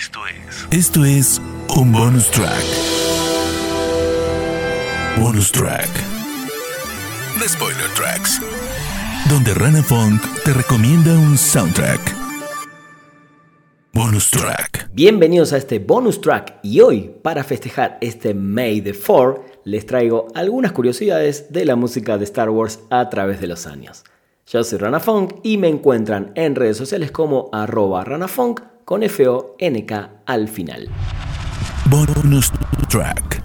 [0.00, 0.66] Esto es.
[0.70, 1.42] Esto es
[1.76, 2.64] un bonus track.
[5.18, 5.90] Bonus track.
[7.38, 8.40] The Spoiler Tracks.
[9.28, 12.00] Donde Rana Funk te recomienda un soundtrack.
[13.92, 14.88] Bonus track.
[14.94, 20.28] Bienvenidos a este bonus track y hoy, para festejar este May the 4, les traigo
[20.34, 24.04] algunas curiosidades de la música de Star Wars a través de los años.
[24.46, 30.22] Yo soy Rana Funk y me encuentran en redes sociales como arroba ranafunk con F-O-N-K
[30.26, 30.88] al final.
[31.90, 32.52] Bonus
[32.88, 33.42] track.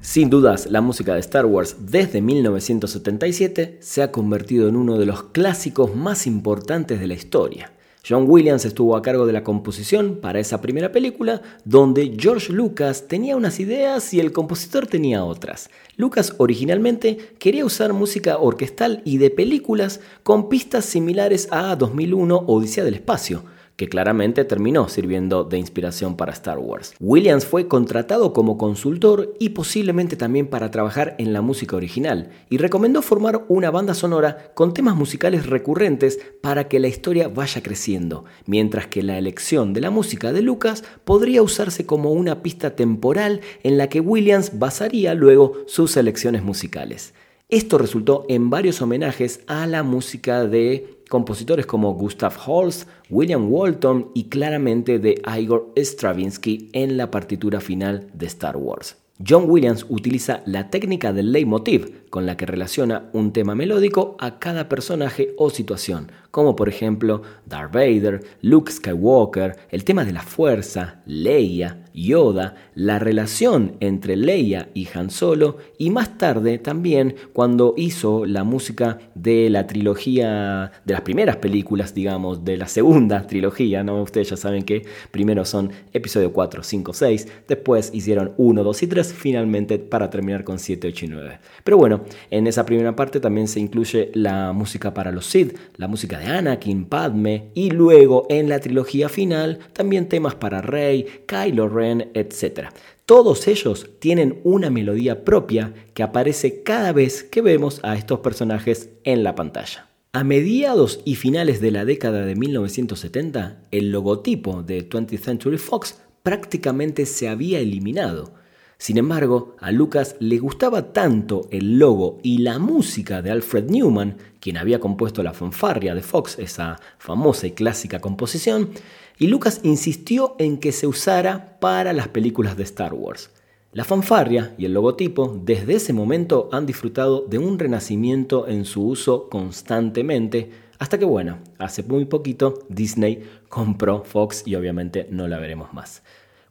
[0.00, 5.06] Sin dudas, la música de Star Wars desde 1977 se ha convertido en uno de
[5.06, 7.72] los clásicos más importantes de la historia.
[8.06, 13.08] John Williams estuvo a cargo de la composición para esa primera película, donde George Lucas
[13.08, 15.70] tenía unas ideas y el compositor tenía otras.
[15.96, 22.84] Lucas originalmente quería usar música orquestal y de películas con pistas similares a 2001 Odisea
[22.84, 23.44] del Espacio,
[23.76, 26.94] que claramente terminó sirviendo de inspiración para Star Wars.
[27.00, 32.58] Williams fue contratado como consultor y posiblemente también para trabajar en la música original, y
[32.58, 38.24] recomendó formar una banda sonora con temas musicales recurrentes para que la historia vaya creciendo,
[38.46, 43.40] mientras que la elección de la música de Lucas podría usarse como una pista temporal
[43.62, 47.14] en la que Williams basaría luego sus elecciones musicales.
[47.50, 54.10] Esto resultó en varios homenajes a la música de compositores como Gustav Holst, William Walton
[54.14, 58.96] y claramente de Igor Stravinsky en la partitura final de Star Wars.
[59.26, 64.40] John Williams utiliza la técnica del leitmotiv, con la que relaciona un tema melódico a
[64.40, 70.22] cada personaje o situación, como por ejemplo Darth Vader, Luke Skywalker, el tema de la
[70.22, 77.74] fuerza, Leia, Yoda, la relación entre Leia y Han Solo y más tarde también cuando
[77.76, 83.84] hizo la música de la trilogía, de las primeras películas, digamos, de la segunda trilogía,
[83.84, 84.02] ¿no?
[84.02, 88.86] Ustedes ya saben que primero son episodio 4, 5, 6, después hicieron 1, 2 y
[88.88, 91.38] 3, finalmente para terminar con 7, 8 y 9.
[91.62, 95.86] Pero bueno, en esa primera parte también se incluye la música para los Sith, la
[95.86, 101.68] música de Anakin, Padme y luego en la trilogía final también temas para Rey, Kylo
[101.84, 102.68] Etc.
[103.06, 108.90] Todos ellos tienen una melodía propia que aparece cada vez que vemos a estos personajes
[109.04, 109.88] en la pantalla.
[110.12, 115.98] A mediados y finales de la década de 1970, el logotipo de 20th Century Fox
[116.22, 118.32] prácticamente se había eliminado.
[118.78, 124.16] Sin embargo, a Lucas le gustaba tanto el logo y la música de Alfred Newman,
[124.40, 128.70] quien había compuesto la fanfarria de Fox, esa famosa y clásica composición,
[129.18, 133.30] y Lucas insistió en que se usara para las películas de Star Wars.
[133.72, 138.86] La fanfarria y el logotipo desde ese momento han disfrutado de un renacimiento en su
[138.86, 145.38] uso constantemente, hasta que bueno, hace muy poquito Disney compró Fox y obviamente no la
[145.38, 146.02] veremos más.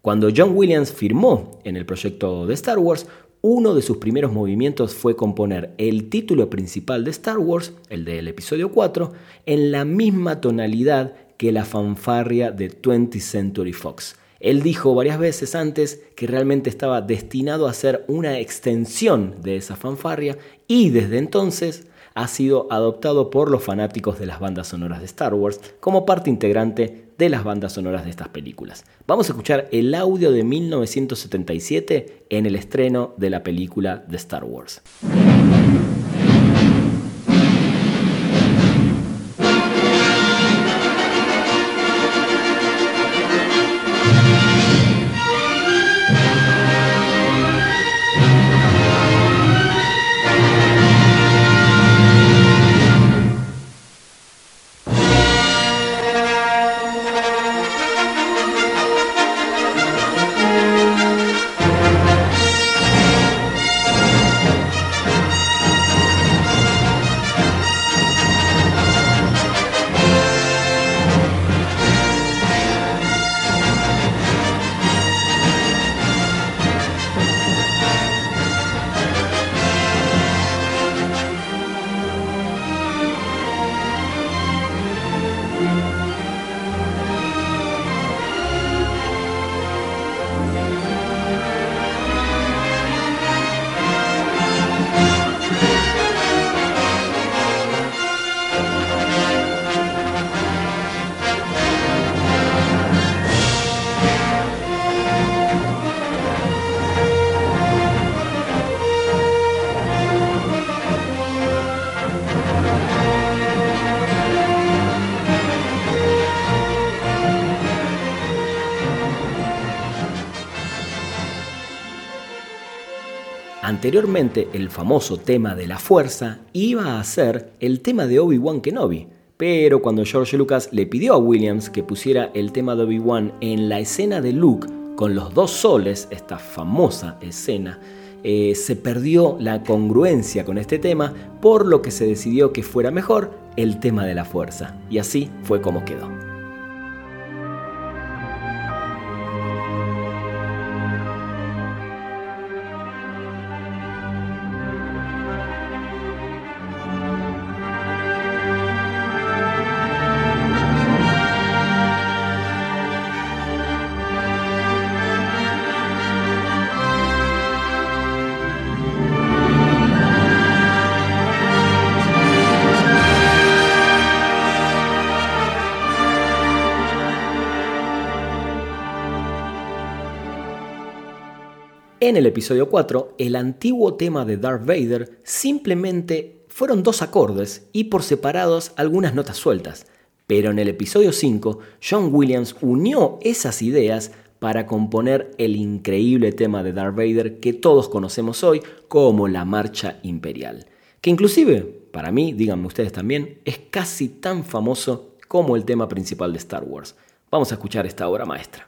[0.01, 3.07] Cuando John Williams firmó en el proyecto de Star Wars,
[3.39, 8.29] uno de sus primeros movimientos fue componer el título principal de Star Wars, el del
[8.29, 9.11] episodio 4,
[9.45, 11.13] en la misma tonalidad
[11.43, 14.15] que la fanfarria de 20th Century Fox.
[14.39, 19.75] Él dijo varias veces antes que realmente estaba destinado a ser una extensión de esa
[19.75, 20.37] fanfarria
[20.69, 25.33] y desde entonces ha sido adoptado por los fanáticos de las bandas sonoras de Star
[25.33, 28.85] Wars como parte integrante de las bandas sonoras de estas películas.
[29.05, 34.45] Vamos a escuchar el audio de 1977 en el estreno de la película de Star
[34.45, 34.81] Wars.
[123.83, 129.07] Anteriormente, el famoso tema de la fuerza iba a ser el tema de Obi-Wan Kenobi,
[129.35, 133.67] pero cuando George Lucas le pidió a Williams que pusiera el tema de Obi-Wan en
[133.67, 137.81] la escena de Luke con los dos soles, esta famosa escena,
[138.23, 142.89] eh, se perdió la congruencia con este tema, por lo que se decidió que fuera
[142.89, 144.77] mejor el tema de la fuerza.
[144.89, 146.22] Y así fue como quedó.
[182.05, 187.85] En el episodio 4, el antiguo tema de Darth Vader simplemente fueron dos acordes y
[187.85, 189.87] por separados algunas notas sueltas.
[190.27, 196.61] Pero en el episodio 5, John Williams unió esas ideas para componer el increíble tema
[196.61, 200.65] de Darth Vader que todos conocemos hoy como la Marcha Imperial.
[200.99, 201.61] Que inclusive,
[201.93, 206.65] para mí, díganme ustedes también, es casi tan famoso como el tema principal de Star
[206.65, 206.97] Wars.
[207.31, 208.67] Vamos a escuchar esta obra maestra.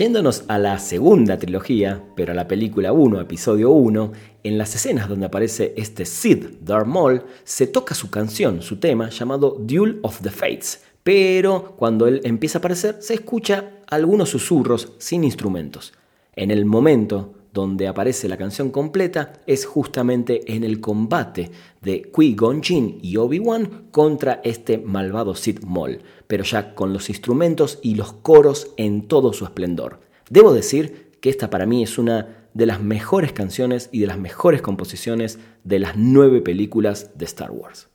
[0.00, 4.12] Yéndonos a la segunda trilogía, pero a la película 1, episodio 1,
[4.44, 9.10] en las escenas donde aparece este Sid Darth Maul, se toca su canción, su tema,
[9.10, 14.94] llamado Duel of the Fates, pero cuando él empieza a aparecer se escucha algunos susurros
[14.96, 15.92] sin instrumentos.
[16.34, 21.50] En el momento donde aparece la canción completa es justamente en el combate
[21.82, 27.78] de Qui-Gon Jinn y Obi-Wan contra este malvado Sith Maul, pero ya con los instrumentos
[27.82, 30.00] y los coros en todo su esplendor.
[30.28, 34.18] Debo decir que esta para mí es una de las mejores canciones y de las
[34.18, 37.89] mejores composiciones de las nueve películas de Star Wars.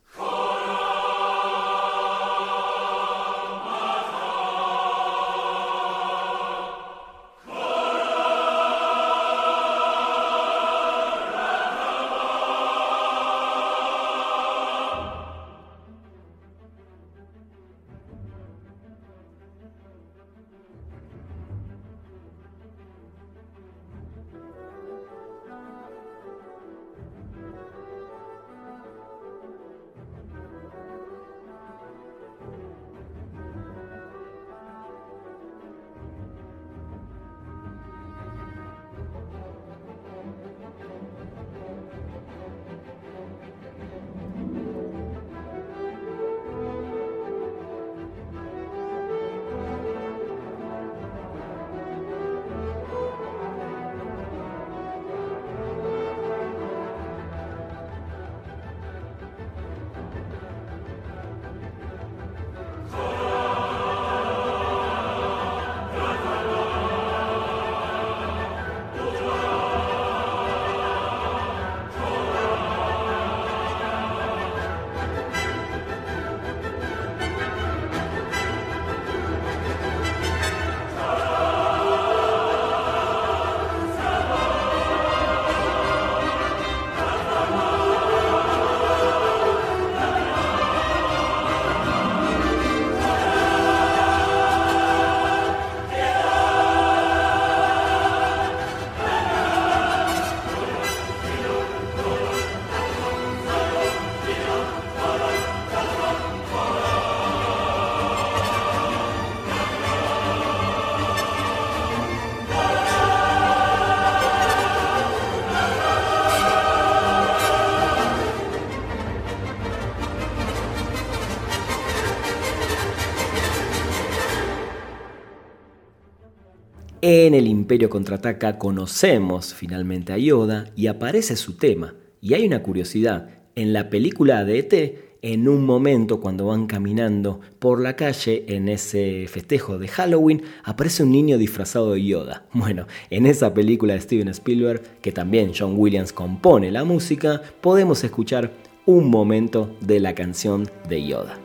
[127.07, 131.93] En el Imperio Contraataca conocemos finalmente a Yoda y aparece su tema.
[132.19, 137.41] Y hay una curiosidad, en la película de ET en un momento cuando van caminando
[137.59, 142.47] por la calle en ese festejo de Halloween, aparece un niño disfrazado de Yoda.
[142.53, 148.03] Bueno, en esa película de Steven Spielberg, que también John Williams compone la música, podemos
[148.03, 148.51] escuchar
[148.87, 151.44] un momento de la canción de Yoda.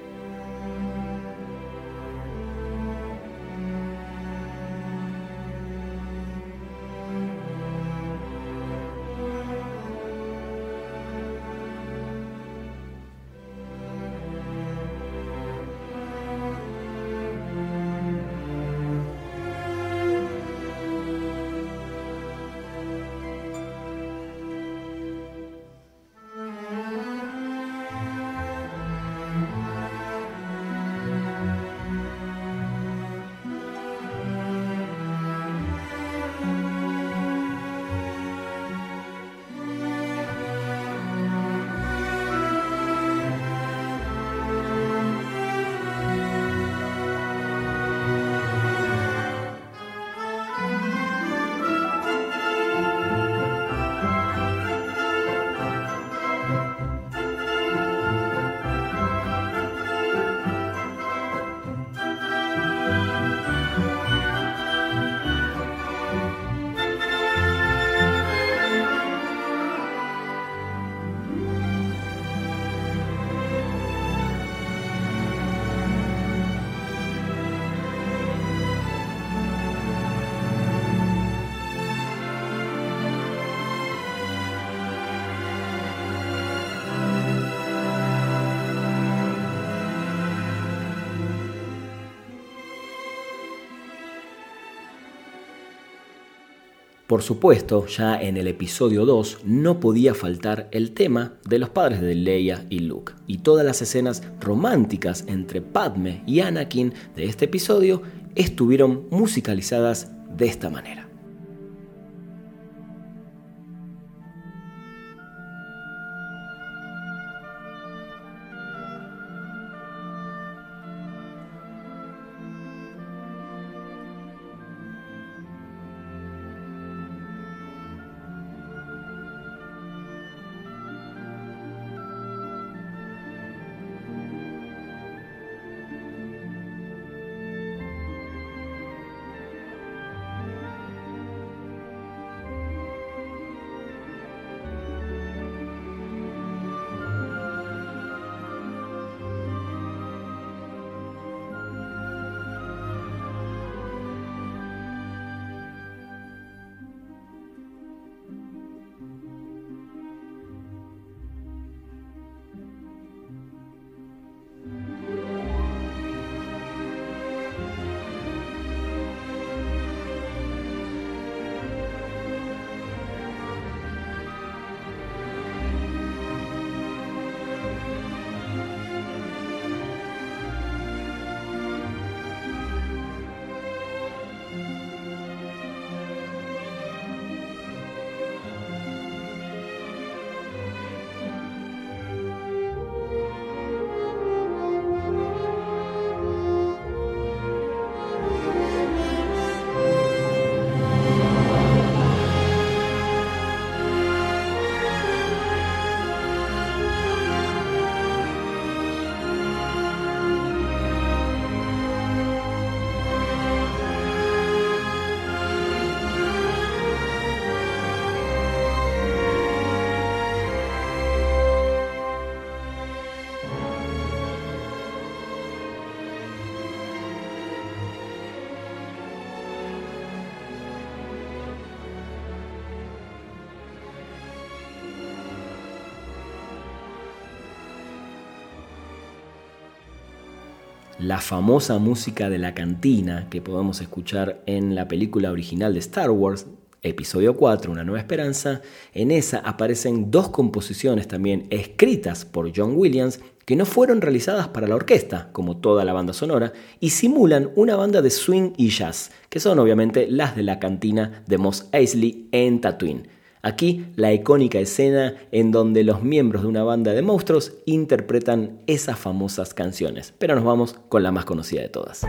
[97.10, 102.00] Por supuesto, ya en el episodio 2 no podía faltar el tema de los padres
[102.00, 107.46] de Leia y Luke, y todas las escenas románticas entre Padme y Anakin de este
[107.46, 108.02] episodio
[108.36, 111.09] estuvieron musicalizadas de esta manera.
[241.00, 246.10] La famosa música de la cantina que podemos escuchar en la película original de Star
[246.10, 246.46] Wars,
[246.82, 248.60] episodio 4, Una nueva esperanza,
[248.92, 254.68] en esa aparecen dos composiciones también escritas por John Williams que no fueron realizadas para
[254.68, 259.10] la orquesta, como toda la banda sonora, y simulan una banda de swing y jazz,
[259.30, 263.19] que son obviamente las de la cantina de Moss Eisley en Tatooine.
[263.42, 268.98] Aquí la icónica escena en donde los miembros de una banda de monstruos interpretan esas
[268.98, 270.12] famosas canciones.
[270.18, 272.04] Pero nos vamos con la más conocida de todas.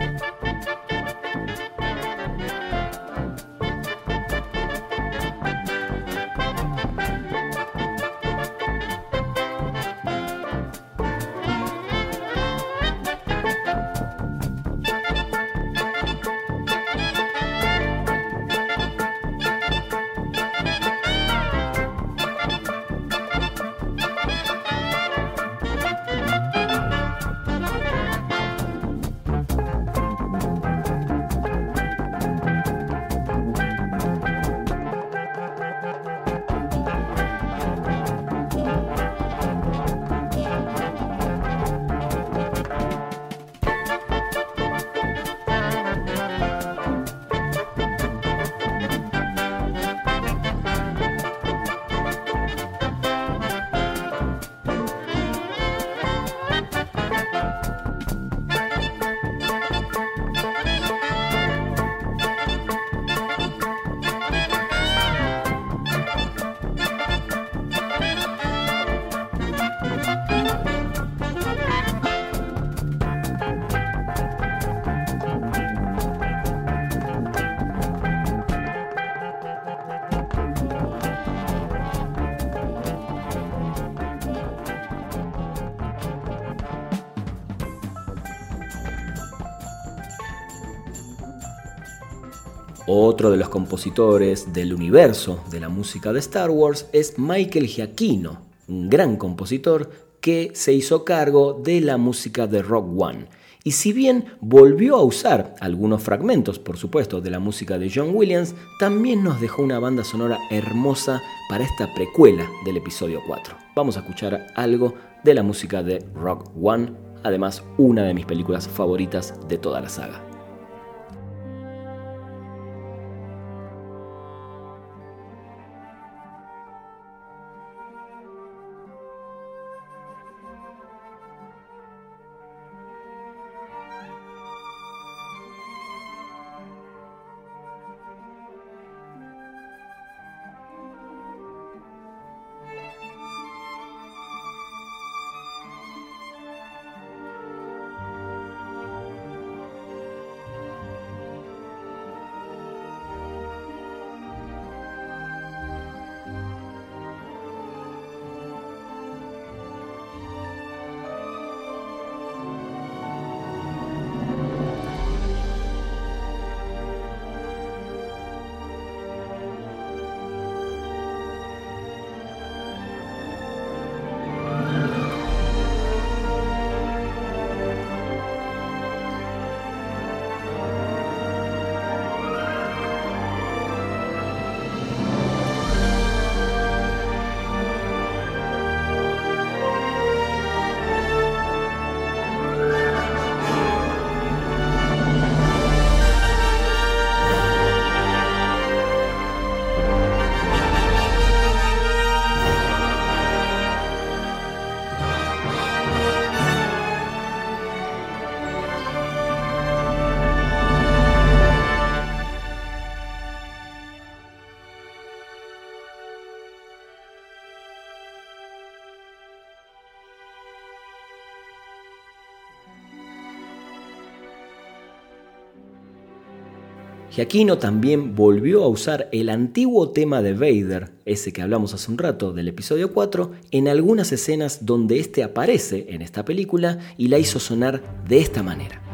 [92.94, 98.42] Otro de los compositores del universo de la música de Star Wars es Michael Giacchino,
[98.68, 103.28] un gran compositor que se hizo cargo de la música de Rock One.
[103.64, 108.10] Y si bien volvió a usar algunos fragmentos, por supuesto, de la música de John
[108.12, 113.56] Williams, también nos dejó una banda sonora hermosa para esta precuela del episodio 4.
[113.74, 114.92] Vamos a escuchar algo
[115.24, 119.88] de la música de Rock One, además una de mis películas favoritas de toda la
[119.88, 120.31] saga.
[227.14, 231.98] Giacchino también volvió a usar el antiguo tema de Vader, ese que hablamos hace un
[231.98, 237.18] rato del episodio 4, en algunas escenas donde este aparece en esta película y la
[237.18, 238.91] hizo sonar de esta manera.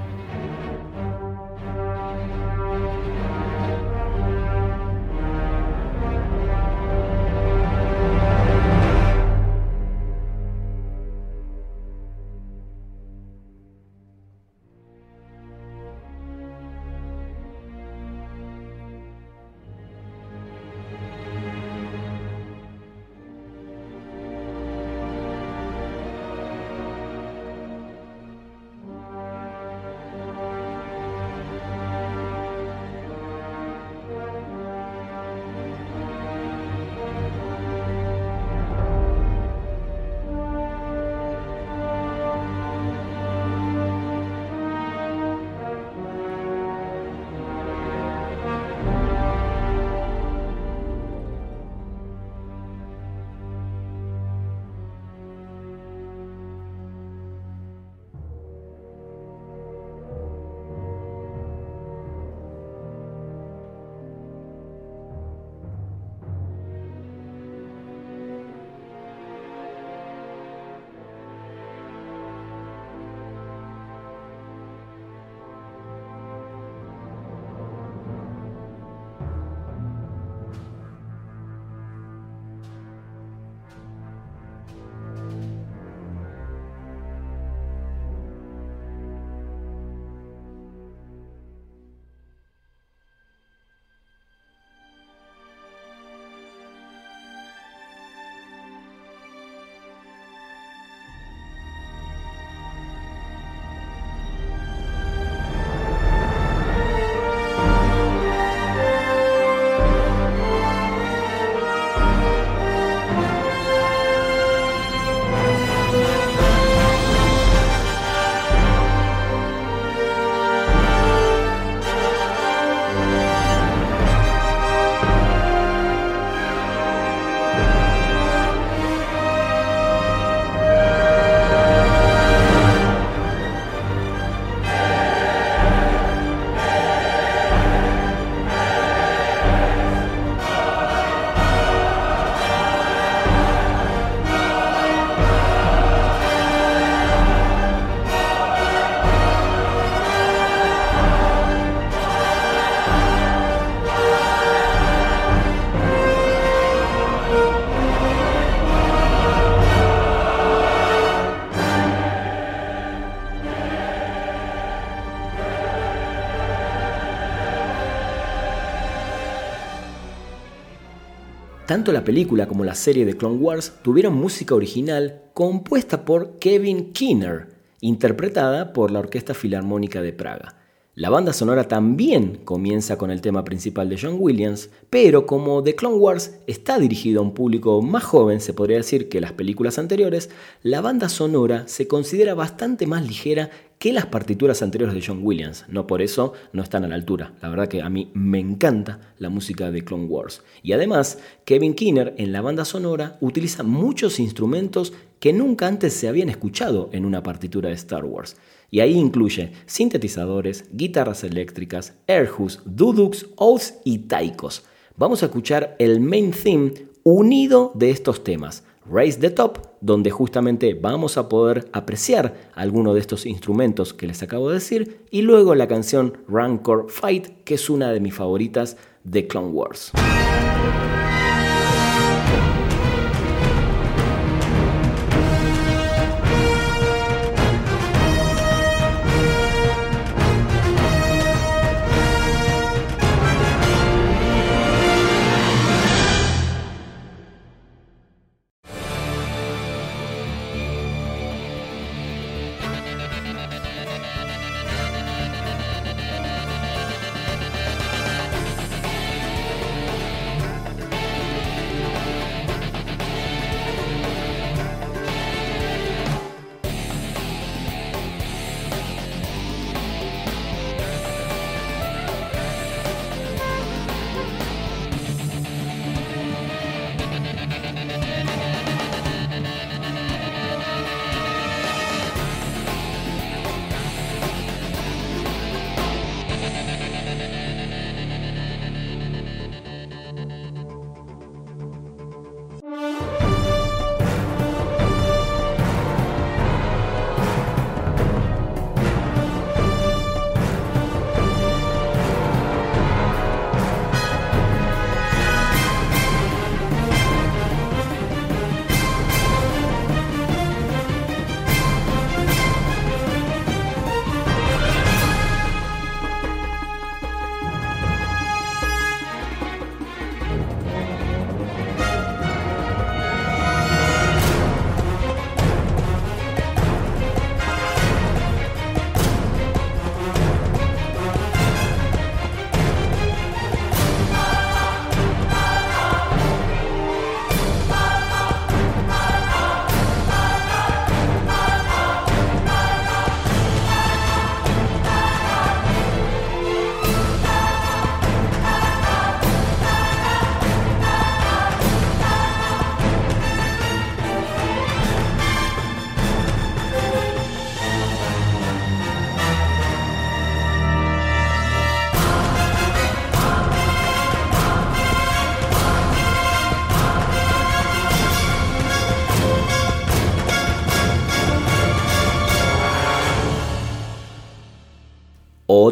[171.68, 176.94] Tanto la película como la serie de Clone Wars tuvieron música original compuesta por Kevin
[176.94, 177.48] Keener,
[177.82, 180.57] interpretada por la Orquesta Filarmónica de Praga.
[180.98, 185.76] La banda sonora también comienza con el tema principal de John Williams, pero como The
[185.76, 189.78] Clone Wars está dirigido a un público más joven, se podría decir que las películas
[189.78, 190.28] anteriores,
[190.64, 195.66] la banda sonora se considera bastante más ligera que las partituras anteriores de John Williams.
[195.68, 197.32] No por eso no están a la altura.
[197.40, 200.42] La verdad que a mí me encanta la música de Clone Wars.
[200.64, 206.08] Y además, Kevin Kinner en la banda sonora utiliza muchos instrumentos que nunca antes se
[206.08, 208.36] habían escuchado en una partitura de Star Wars.
[208.70, 214.64] Y ahí incluye sintetizadores, guitarras eléctricas, airhus, dudux, oaths y taikos.
[214.96, 218.64] Vamos a escuchar el main theme unido de estos temas.
[218.90, 224.22] Raise the Top, donde justamente vamos a poder apreciar alguno de estos instrumentos que les
[224.22, 228.76] acabo de decir, y luego la canción Rancor Fight, que es una de mis favoritas
[229.04, 229.92] de Clone Wars.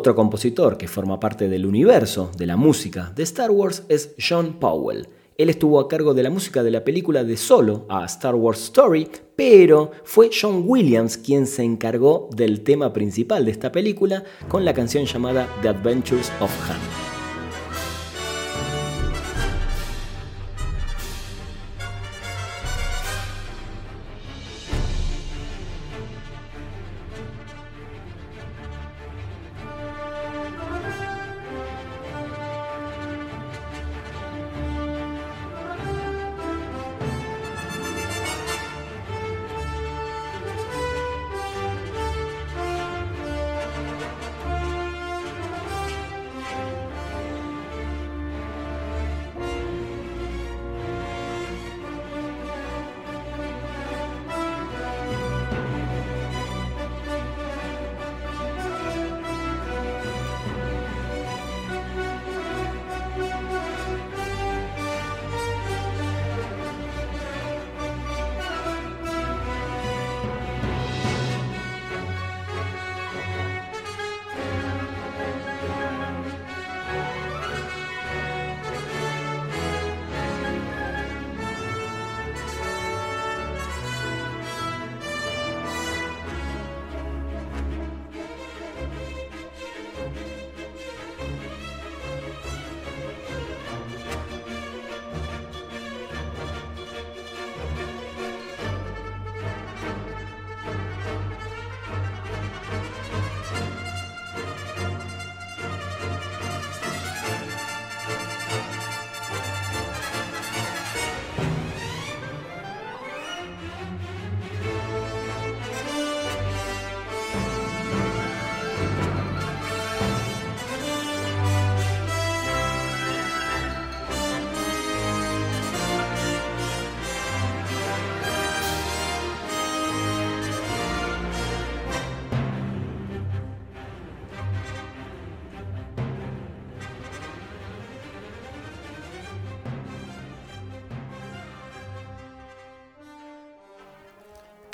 [0.06, 4.60] Otro compositor que forma parte del universo de la música de Star Wars es John
[4.60, 5.08] Powell.
[5.36, 8.62] Él estuvo a cargo de la música de la película de solo a Star Wars
[8.62, 14.64] Story, pero fue John Williams quien se encargó del tema principal de esta película con
[14.64, 17.15] la canción llamada The Adventures of Han.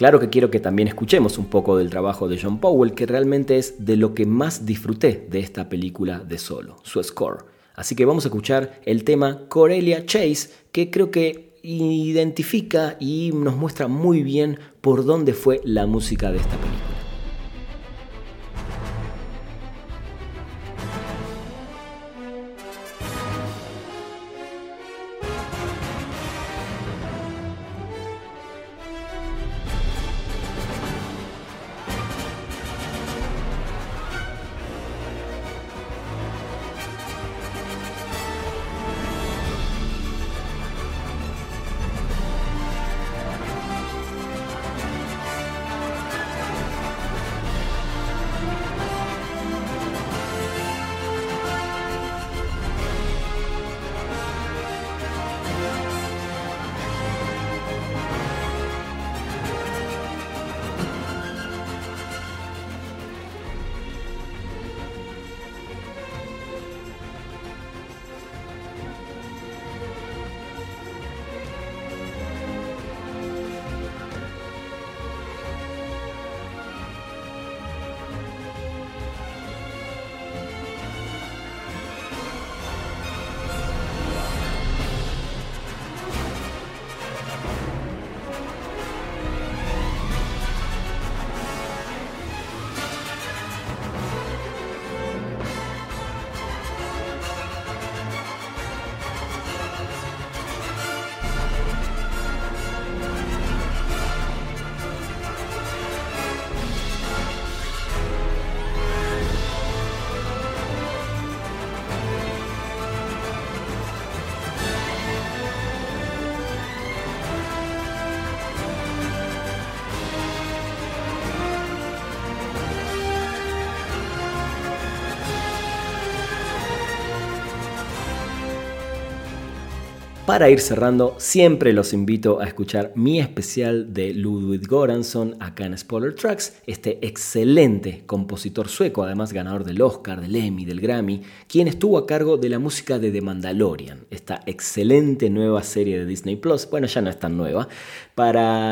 [0.03, 3.57] Claro que quiero que también escuchemos un poco del trabajo de John Powell, que realmente
[3.57, 7.45] es de lo que más disfruté de esta película de solo, su score.
[7.77, 13.57] Así que vamos a escuchar el tema Corelia Chase, que creo que identifica y nos
[13.57, 16.92] muestra muy bien por dónde fue la música de esta película.
[130.33, 135.77] Para ir cerrando, siempre los invito a escuchar mi especial de Ludwig Goransson acá en
[135.77, 141.69] Spoiler Tracks, este excelente compositor sueco, además ganador del Oscar, del Emmy, del Grammy, quien
[141.69, 146.37] estuvo a cargo de la música de The Mandalorian, esta excelente nueva serie de Disney
[146.37, 146.67] Plus.
[146.71, 147.69] Bueno, ya no es tan nueva.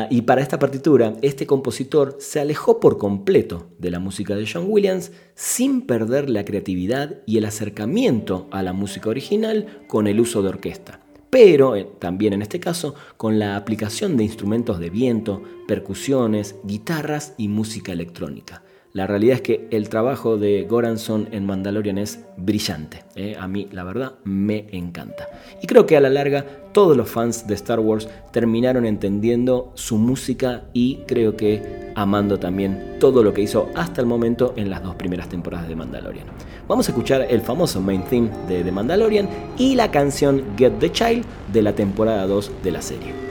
[0.09, 4.65] Y para esta partitura, este compositor se alejó por completo de la música de John
[4.67, 10.41] Williams sin perder la creatividad y el acercamiento a la música original con el uso
[10.41, 15.41] de orquesta pero eh, también en este caso con la aplicación de instrumentos de viento,
[15.67, 18.61] percusiones, guitarras y música electrónica.
[18.93, 23.05] La realidad es que el trabajo de Goranson en Mandalorian es brillante.
[23.15, 23.37] ¿eh?
[23.39, 25.29] A mí, la verdad, me encanta.
[25.61, 29.97] Y creo que a la larga todos los fans de Star Wars terminaron entendiendo su
[29.97, 34.83] música y creo que amando también todo lo que hizo hasta el momento en las
[34.83, 36.27] dos primeras temporadas de Mandalorian.
[36.71, 40.89] Vamos a escuchar el famoso main theme de The Mandalorian y la canción Get the
[40.89, 43.30] Child de la temporada 2 de la serie.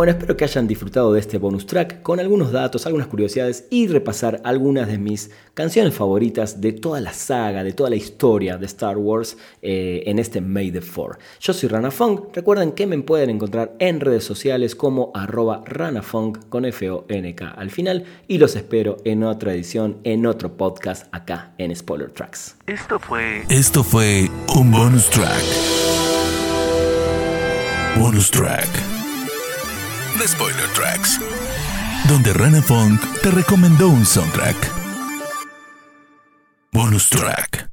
[0.00, 3.86] Bueno, espero que hayan disfrutado de este bonus track con algunos datos, algunas curiosidades y
[3.86, 8.64] repasar algunas de mis canciones favoritas de toda la saga, de toda la historia de
[8.64, 11.18] Star Wars eh, en este May the 4.
[11.40, 16.48] Yo soy Rana Funk, recuerden que me pueden encontrar en redes sociales como arroba ranafunk
[16.48, 21.76] con F-O-N-K al final y los espero en otra edición, en otro podcast acá en
[21.76, 22.56] Spoiler Tracks.
[22.66, 23.42] Esto fue...
[23.50, 25.44] Esto fue un bonus track.
[27.98, 28.99] Bonus track
[30.26, 31.18] Spoiler Tracks,
[32.08, 34.56] donde Rana Funk te recomendó un soundtrack.
[36.72, 37.69] Bonus track.